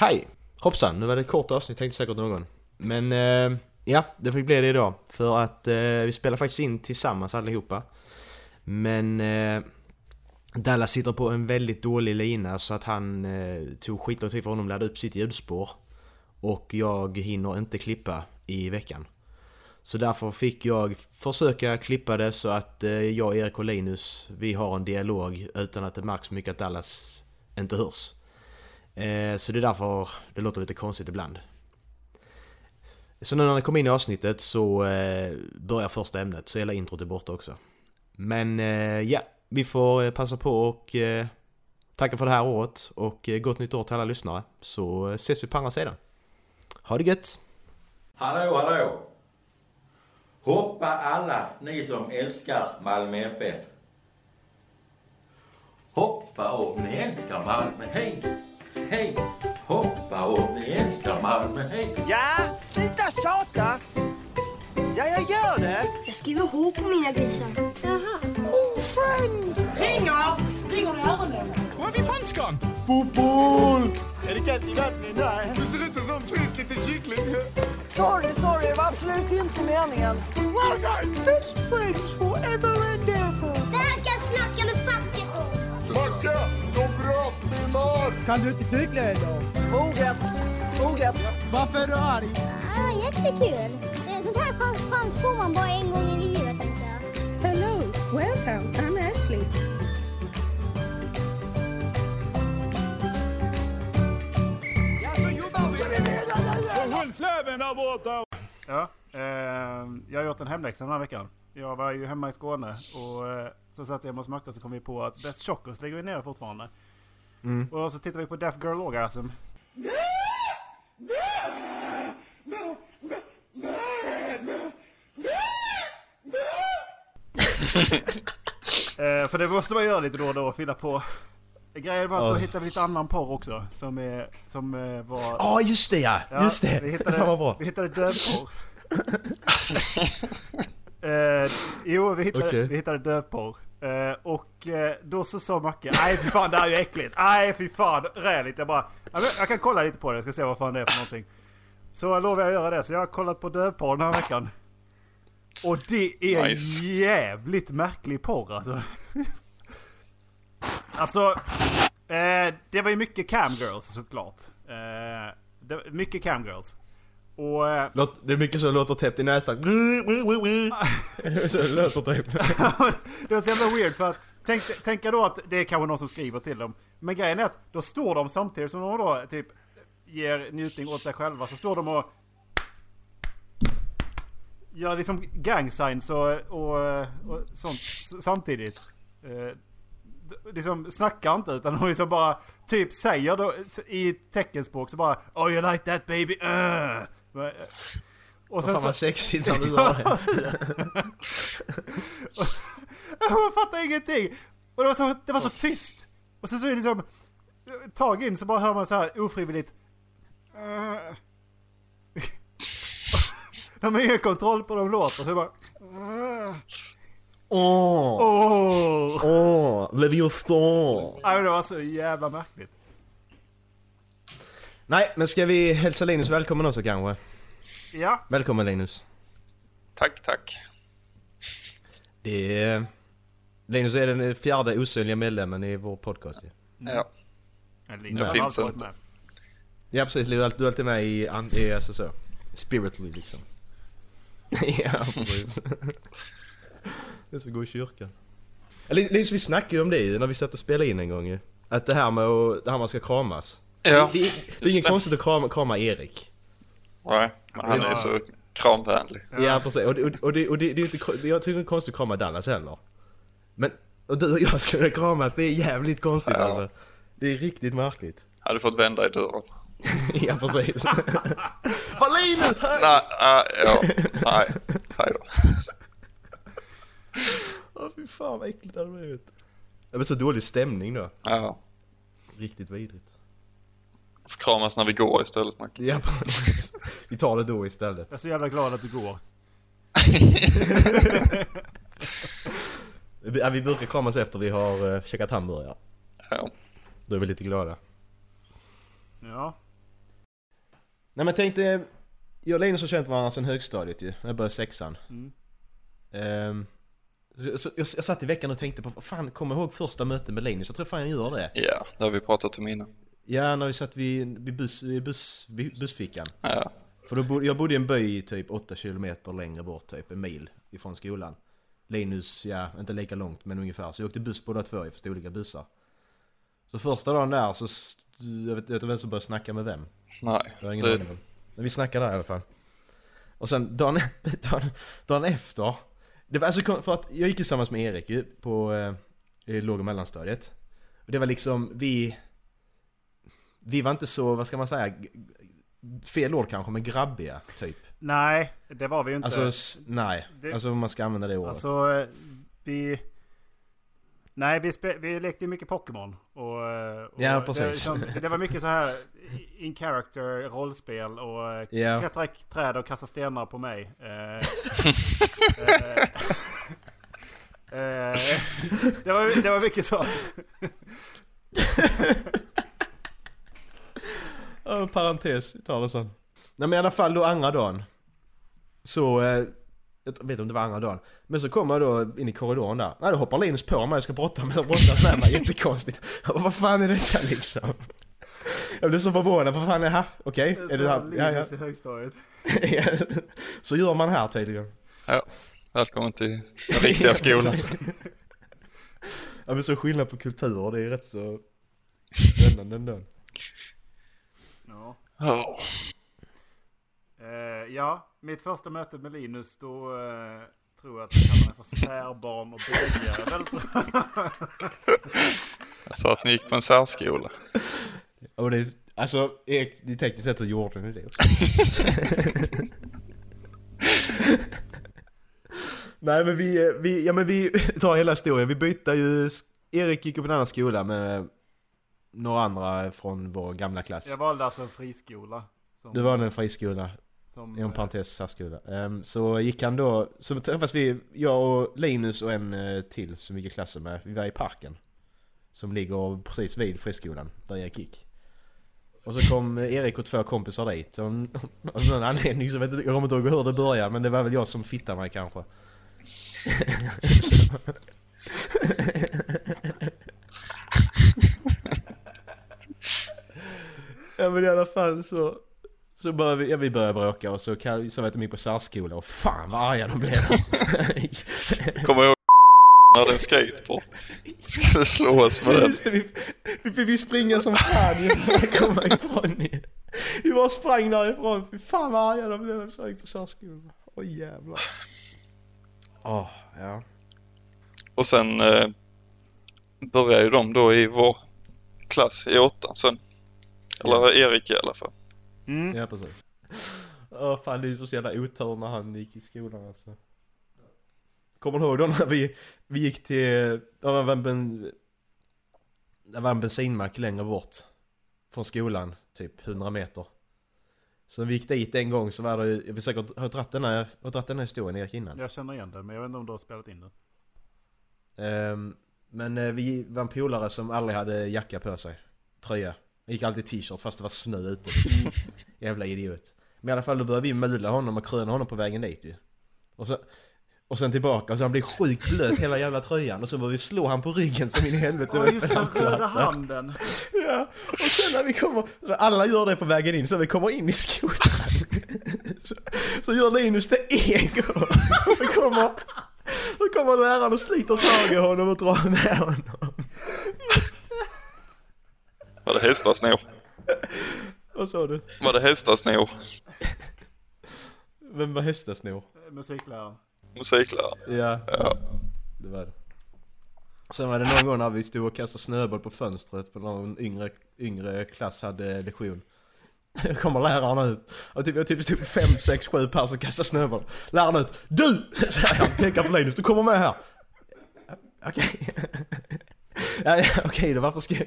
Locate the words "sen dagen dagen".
333.48-334.70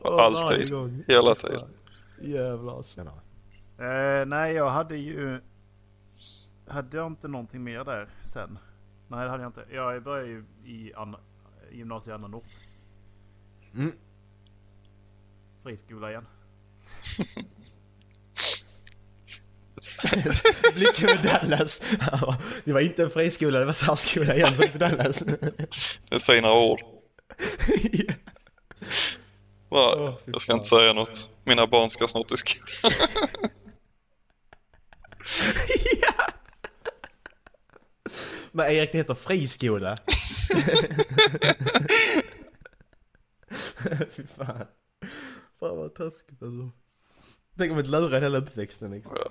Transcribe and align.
Varje 0.00 0.22
Alltid. 0.22 1.04
Hela 1.08 1.34
tiden. 1.34 1.68
Jävlar. 2.20 2.82
Senare. 2.82 3.20
Eh, 3.78 4.26
nej, 4.26 4.54
jag 4.54 4.70
hade 4.70 4.96
ju... 4.96 5.40
Hade 6.66 6.96
jag 6.96 7.06
inte 7.06 7.28
någonting 7.28 7.64
mer 7.64 7.84
där 7.84 8.08
sen? 8.24 8.58
Nej, 9.08 9.24
det 9.24 9.30
hade 9.30 9.42
jag 9.42 9.48
inte. 9.48 9.64
Jag 9.70 10.02
började 10.02 10.28
ju 10.28 10.44
i 10.64 10.94
Anna, 10.94 11.18
gymnasiet 11.72 12.08
i 12.08 12.12
Anna 12.14 12.28
Nort. 12.28 12.44
Mm. 13.74 13.92
Friskola 15.62 16.10
igen. 16.10 16.26
Blicken 20.74 21.06
med 21.06 21.22
Dallas. 21.22 21.96
Det 22.64 22.72
var 22.72 22.80
inte 22.80 23.02
en 23.02 23.10
friskola, 23.10 23.58
det 23.58 23.64
var 23.64 23.72
särskola 23.72 24.34
igen, 24.34 24.54
så 24.54 24.64
inte 24.64 24.78
Dallas. 24.78 25.22
Ett 26.10 26.22
finare 26.22 26.70
ord. 26.70 26.80
Ja. 27.92 28.14
Åh, 29.70 30.14
fy 30.24 30.30
jag 30.32 30.40
ska 30.40 30.52
fan. 30.52 30.56
inte 30.58 30.68
säga 30.68 30.92
något. 30.92 31.30
Mina 31.44 31.66
barn 31.66 31.90
ska 31.90 32.08
snart 32.08 32.32
i 32.32 32.36
skolan. 32.36 32.68
Men 38.52 38.66
Erik, 38.70 38.92
det 38.92 38.98
heter 38.98 39.14
friskola. 39.14 39.98
Fy 44.10 44.26
fan. 44.36 44.66
Fan 45.60 45.76
vad 45.78 45.94
taskigt 45.94 46.42
alltså. 46.42 46.70
Tänk 47.58 47.70
om 47.70 47.76
vi 47.76 47.82
lurade 47.82 48.20
hela 48.20 48.38
uppväxten 48.38 48.90
liksom. 48.90 49.16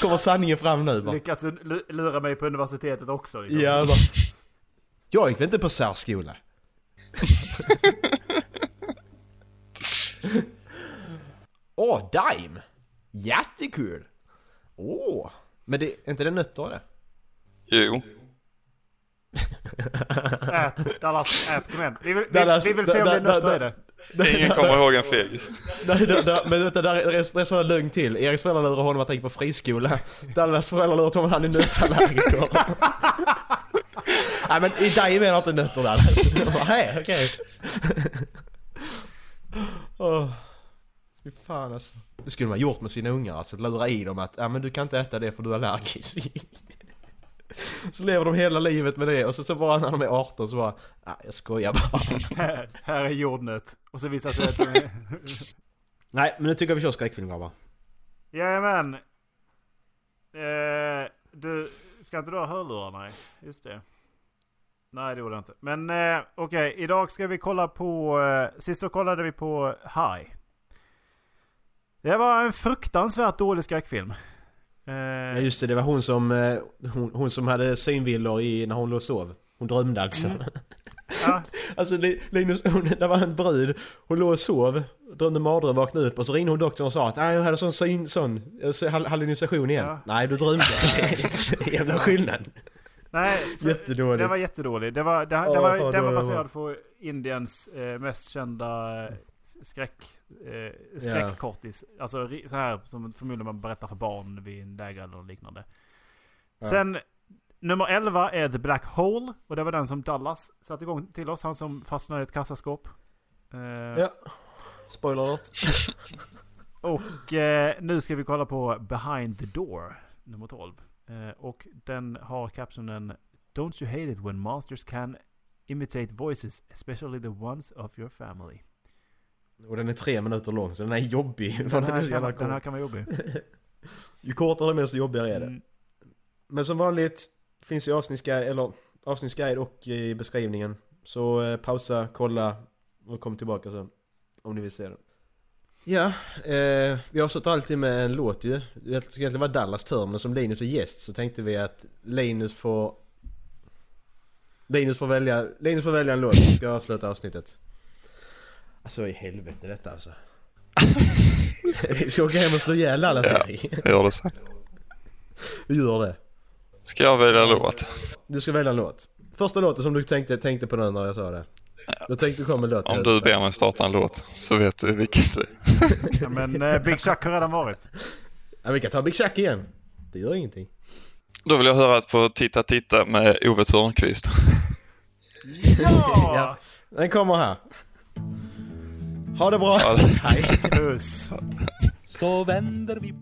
Kommer 0.00 0.16
sanningen 0.16 0.56
fram 0.58 0.84
nu 0.84 1.02
bara. 1.02 1.12
Lyckats 1.14 1.42
lu- 1.42 1.84
lura 1.92 2.20
mig 2.20 2.36
på 2.36 2.46
universitetet 2.46 3.08
också. 3.08 3.40
Liksom. 3.40 3.60
Ja, 3.60 3.86
bara. 3.86 3.96
Jag 5.10 5.28
gick 5.28 5.38
väl 5.40 5.44
inte 5.44 5.58
på 5.58 5.68
särskola? 5.68 6.36
Åh, 11.88 11.98
oh, 11.98 12.10
Dime! 12.10 12.62
Jättekul! 13.10 14.04
Åh! 14.76 15.30
Men 15.64 15.80
det, 15.80 15.86
är 15.86 16.10
inte 16.10 16.24
det 16.24 16.30
nötter 16.30 16.62
det? 16.62 16.80
Jo. 17.66 18.02
Ät, 20.52 21.00
Dallas, 21.00 21.50
ät, 21.50 21.72
kom 21.72 21.80
igen. 21.80 21.96
Vi 22.02 22.12
vill, 22.12 22.24
vi, 22.30 22.38
Dallas, 22.38 22.66
vi 22.66 22.72
vill 22.72 22.86
se 22.86 23.02
om 23.02 23.08
det 23.08 23.16
är 23.16 23.20
nötter 23.20 23.56
i 23.56 23.58
det. 23.58 24.30
Ingen 24.38 24.50
kommer 24.50 24.76
ihåg 24.76 24.94
en 24.94 25.02
fegis. 25.02 25.48
Men 26.46 26.62
vänta, 26.62 26.82
där 26.82 26.94
är, 26.94 27.12
är 27.40 27.44
sådana 27.44 27.68
lögn 27.68 27.90
till. 27.90 28.16
Eriks 28.16 28.42
föräldrar 28.42 28.62
lurar 28.62 28.82
honom 28.82 29.02
att 29.02 29.08
han 29.08 29.14
gick 29.14 29.22
på 29.22 29.30
friskola. 29.30 29.98
Dallas 30.34 30.66
föräldrar 30.66 30.96
lurar 30.96 31.14
honom 31.14 31.24
att 31.24 31.32
han 31.32 31.44
är 31.44 31.48
nötallergiker. 31.48 32.48
Nej 34.48 34.60
men 34.60 34.72
i 34.78 34.88
dig 34.88 35.20
menar 35.20 35.32
jag 35.32 35.38
inte 35.38 35.52
nötter 35.52 35.82
Dallas. 35.82 36.24
Hej, 36.66 36.98
okej. 37.00 37.28
Åh. 39.98 40.30
Fy 41.26 41.30
fan 41.46 41.72
alltså. 41.72 41.94
Det 42.24 42.30
skulle 42.30 42.48
man 42.48 42.58
gjort 42.58 42.80
med 42.80 42.90
sina 42.90 43.10
ungar 43.10 43.34
alltså. 43.34 43.56
Lura 43.56 43.88
i 43.88 44.04
dem 44.04 44.18
att 44.18 44.34
ja, 44.38 44.48
men 44.48 44.62
du 44.62 44.70
kan 44.70 44.82
inte 44.82 44.98
äta 44.98 45.18
det 45.18 45.32
för 45.32 45.42
du 45.42 45.50
är 45.50 45.54
allergisk. 45.54 46.32
Så 47.92 48.04
lever 48.04 48.24
de 48.24 48.34
hela 48.34 48.60
livet 48.60 48.96
med 48.96 49.08
det 49.08 49.24
och 49.24 49.34
så, 49.34 49.44
så 49.44 49.54
bara 49.54 49.78
när 49.78 49.90
de 49.90 50.02
är 50.02 50.06
18 50.06 50.48
så 50.48 50.56
bara 50.56 50.74
ah, 51.04 51.14
jag 51.24 51.34
skojar 51.34 51.72
bara. 51.72 52.02
Här, 52.42 52.68
här 52.82 53.04
är 53.04 53.10
jordnöt. 53.10 53.76
Och 53.90 54.00
så 54.00 54.08
visar 54.08 54.30
sig 54.30 54.48
att 54.48 54.56
de 54.56 54.62
är... 54.78 54.90
Nej 56.10 56.34
men 56.38 56.46
nu 56.46 56.54
tycker 56.54 56.70
jag 56.70 56.76
vi 56.76 56.82
kör 56.82 56.90
skräckfilm 56.90 57.28
grabbar. 57.28 57.50
Jajamän. 58.30 58.94
Eh, 58.94 59.00
du, 61.32 61.70
ska 62.00 62.18
inte 62.18 62.30
du 62.30 62.38
ha 62.38 62.46
hörlurar? 62.46 62.90
Nej, 62.90 63.12
just 63.40 63.64
det. 63.64 63.80
Nej, 64.90 65.14
det 65.14 65.18
gjorde 65.18 65.34
jag 65.34 65.40
inte. 65.40 65.54
Men 65.60 65.90
eh, 65.90 66.18
okej, 66.34 66.74
idag 66.76 67.10
ska 67.10 67.26
vi 67.26 67.38
kolla 67.38 67.68
på... 67.68 68.20
Eh, 68.20 68.60
sist 68.60 68.80
så 68.80 68.88
kollade 68.88 69.22
vi 69.22 69.32
på 69.32 69.74
High. 69.82 70.30
Det 72.06 72.16
var 72.16 72.44
en 72.44 72.52
fruktansvärt 72.52 73.38
dålig 73.38 73.64
skräckfilm. 73.64 74.10
Eh, 74.88 74.94
Ja 74.94 75.38
just 75.38 75.60
det, 75.60 75.66
det 75.66 75.74
var 75.74 75.82
hon 75.82 76.02
som, 76.02 76.32
eh, 76.32 76.58
hon, 76.94 77.10
hon 77.14 77.30
som 77.30 77.48
hade 77.48 77.76
synvillor 77.76 78.40
i, 78.40 78.66
när 78.66 78.74
hon 78.74 78.90
låg 78.90 78.96
och 78.96 79.02
sov. 79.02 79.34
Hon 79.58 79.68
drömde 79.68 80.02
alltså. 80.02 80.28
ja, 81.26 81.42
alltså 81.76 81.96
Li- 81.96 82.20
Linus, 82.30 82.62
hon, 82.64 82.88
det 82.98 83.06
var 83.08 83.18
en 83.18 83.34
brud, 83.34 83.76
hon 84.06 84.18
låg 84.18 84.30
och 84.32 84.38
sov, 84.38 84.82
drömde 85.18 85.40
mardröm, 85.40 85.76
vaknade 85.76 86.06
upp 86.06 86.18
och 86.18 86.26
så 86.26 86.32
ringde 86.32 86.52
hon 86.52 86.58
doktorn 86.58 86.86
och 86.86 86.92
sa 86.92 87.08
att 87.08 87.18
"Ah, 87.18 87.32
jag 87.32 87.42
hade 87.42 87.56
sån 87.56 87.72
syn, 87.72 88.08
sån 88.08 88.36
eh, 88.82 88.92
hallucination 89.08 89.70
igen. 89.70 89.86
Ja. 89.86 90.00
Nej 90.06 90.28
du 90.28 90.36
drömde. 90.36 90.64
Det 91.64 91.70
är 91.70 91.72
Jävla 91.74 91.94
skillnad. 91.98 92.44
nej, 93.10 93.38
Jättedåligt. 93.60 94.18
det 94.22 94.26
var 94.28 94.36
jättedåligt. 94.36 94.94
Det 94.94 95.02
var, 95.02 95.20
det, 95.20 95.26
det 95.26 95.34
Ja, 95.36 95.60
var, 95.60 95.92
det 95.92 96.00
var- 96.00 96.12
baserad 96.14 96.52
på 96.52 96.74
Indiens 97.00 97.68
mest 98.00 98.28
kända 98.30 98.66
skräck, 99.62 100.02
eh, 100.46 100.98
skräckkortis. 101.00 101.84
Alltså 102.00 102.18
ri- 102.26 102.48
så 102.48 102.56
här 102.56 102.78
som 102.84 103.12
förmodligen 103.12 103.44
man 103.46 103.60
berättar 103.60 103.86
för 103.86 103.96
barn 103.96 104.42
vid 104.42 104.62
en 104.62 104.76
läger 104.76 105.02
eller 105.02 105.22
liknande. 105.22 105.64
Sen 106.60 106.98
nummer 107.60 107.86
11 107.86 108.30
är 108.30 108.48
The 108.48 108.58
Black 108.58 108.84
Hole. 108.84 109.32
Och 109.46 109.56
det 109.56 109.64
var 109.64 109.72
den 109.72 109.86
som 109.86 110.02
Dallas 110.02 110.50
satte 110.60 110.84
igång 110.84 111.06
till 111.06 111.30
oss. 111.30 111.42
Han 111.42 111.54
som 111.54 111.82
fastnade 111.82 112.22
i 112.22 112.24
ett 112.24 112.32
kassaskåp. 112.32 112.88
Eh, 113.52 113.60
Ja. 113.60 114.08
Spoiler 114.88 115.22
alert. 115.28 115.48
Och 116.80 117.32
eh, 117.32 117.74
nu 117.80 118.00
ska 118.00 118.16
vi 118.16 118.24
kolla 118.24 118.46
på 118.46 118.78
Behind 118.80 119.38
the 119.38 119.46
Door, 119.46 119.96
nummer 120.24 120.46
12. 120.46 120.74
Eh, 121.08 121.28
och 121.38 121.66
den 121.84 122.18
har 122.22 122.48
captionen 122.48 123.12
Don't 123.54 123.82
you 123.82 123.90
hate 123.90 124.12
it 124.12 124.18
when 124.18 124.38
monsters 124.38 124.84
can 124.84 125.16
imitate 125.66 126.14
voices, 126.14 126.62
especially 126.72 127.20
the 127.20 127.28
ones 127.28 127.70
of 127.70 127.98
your 127.98 128.08
family. 128.08 128.58
Och 129.68 129.76
den 129.76 129.88
är 129.88 129.92
tre 129.92 130.22
minuter 130.22 130.52
lång 130.52 130.74
så 130.74 130.82
den 130.82 130.92
är 130.92 130.98
jobbig. 130.98 131.58
Den 131.58 131.68
Den 131.68 131.84
är 131.84 131.92
här, 131.92 132.02
så 132.02 132.08
jävla 132.08 132.32
kan, 132.32 132.42
den 132.42 132.50
här 132.50 132.60
kan 132.60 132.72
vara 132.72 132.80
jobbig. 132.80 133.04
Ju 134.20 134.32
kortare 134.32 134.68
den 134.68 134.78
är 134.78 134.82
desto 134.82 134.96
jobbigare 134.96 135.34
är 135.34 135.40
det. 135.40 135.46
Mm. 135.46 135.60
Men 136.48 136.64
som 136.64 136.78
vanligt 136.78 137.24
finns 137.62 137.88
i 137.88 137.92
avsnittsguide, 137.92 138.48
eller 138.48 138.72
avsnittsguide 139.04 139.58
och 139.58 139.88
i 139.88 140.14
beskrivningen. 140.14 140.76
Så 141.02 141.42
eh, 141.42 141.56
pausa, 141.56 142.08
kolla 142.12 142.56
och 143.06 143.20
kom 143.20 143.36
tillbaka 143.36 143.70
sen. 143.70 143.88
Om 144.42 144.54
ni 144.54 144.60
vill 144.60 144.70
se 144.70 144.82
den. 144.82 144.98
Ja, 145.84 146.06
eh, 146.44 146.98
vi 147.10 147.20
avslutar 147.20 147.50
alltid 147.50 147.78
med 147.78 148.04
en 148.04 148.12
låt 148.12 148.44
ju. 148.44 148.60
Det 148.74 149.12
ska 149.12 149.20
egentligen 149.20 149.40
vara 149.40 149.50
Dallas 149.50 149.84
tur 149.84 150.06
men 150.06 150.20
som 150.20 150.34
Linus 150.34 150.60
är 150.60 150.64
gäst 150.64 151.00
så 151.00 151.12
tänkte 151.12 151.42
vi 151.42 151.56
att 151.56 151.86
Linus 152.02 152.54
får... 152.54 152.94
Linus 154.66 154.98
får 154.98 155.06
välja, 155.06 155.46
Linus 155.60 155.84
får 155.84 155.90
välja 155.90 156.12
en 156.12 156.20
låt 156.20 156.34
vi 156.34 156.56
ska 156.56 156.68
avsluta 156.68 157.10
avsnittet. 157.10 157.58
Alltså 158.86 159.08
i 159.08 159.12
helvete 159.12 159.66
detta 159.66 159.90
alltså. 159.90 160.10
vi 161.90 162.10
ska 162.10 162.24
åka 162.24 162.38
hem 162.38 162.54
och 162.54 162.60
slå 162.60 162.74
ihjäl 162.74 163.00
Dallas 163.00 163.26
Ja, 163.26 163.90
gör 163.90 164.04
det 164.04 164.12
sen. 164.12 164.30
Vi 165.66 165.76
gör 165.76 166.06
det. 166.06 166.16
Ska 166.84 167.02
jag 167.02 167.18
välja 167.18 167.44
låt? 167.44 167.84
Du 168.26 168.40
ska 168.40 168.52
välja 168.52 168.70
en 168.70 168.76
låt. 168.76 169.08
Första 169.36 169.60
låten 169.60 169.82
som 169.82 169.92
du 169.92 170.02
tänkte, 170.02 170.36
tänkte 170.36 170.66
på 170.66 170.76
nu 170.76 170.90
när 170.90 171.06
jag 171.06 171.14
sa 171.14 171.30
det. 171.30 171.44
Då 172.08 172.16
tänkte 172.16 172.42
du 172.42 172.46
komma 172.46 172.64
en 172.64 172.70
låt. 172.70 172.88
Om 172.88 173.02
du 173.02 173.20
ber 173.20 173.40
mig 173.40 173.52
starta 173.52 173.86
en 173.86 173.92
låt 173.92 174.16
så 174.26 174.56
vet 174.56 174.78
du 174.78 174.92
vilket 174.92 175.34
det 175.34 175.40
är. 175.40 175.48
Ja, 176.22 176.28
men 176.28 176.62
eh, 176.62 176.82
Big 176.82 177.00
Chuck 177.00 177.24
har 177.24 177.32
redan 177.32 177.50
varit. 177.50 177.88
Ja, 178.62 178.72
vi 178.72 178.80
kan 178.80 178.90
ta 178.90 179.02
Big 179.02 179.14
Chuck 179.14 179.38
igen. 179.38 179.68
Det 180.12 180.18
gör 180.18 180.34
ingenting. 180.34 180.66
Då 181.44 181.56
vill 181.56 181.66
jag 181.66 181.74
höra 181.74 182.00
på 182.00 182.28
Titta 182.28 182.62
Titta 182.62 183.04
med 183.04 183.38
Ove 183.46 183.64
Thörnqvist. 183.64 184.26
Ja! 185.78 186.58
Den 186.90 187.10
kommer 187.10 187.34
här. 187.36 187.56
Ha 189.38 189.50
det 189.50 189.58
bra. 189.58 189.78
Hej. 190.22 190.42
Puss! 190.70 191.30
Så 192.06 192.44
vänder 192.44 192.98
vi 193.00 193.14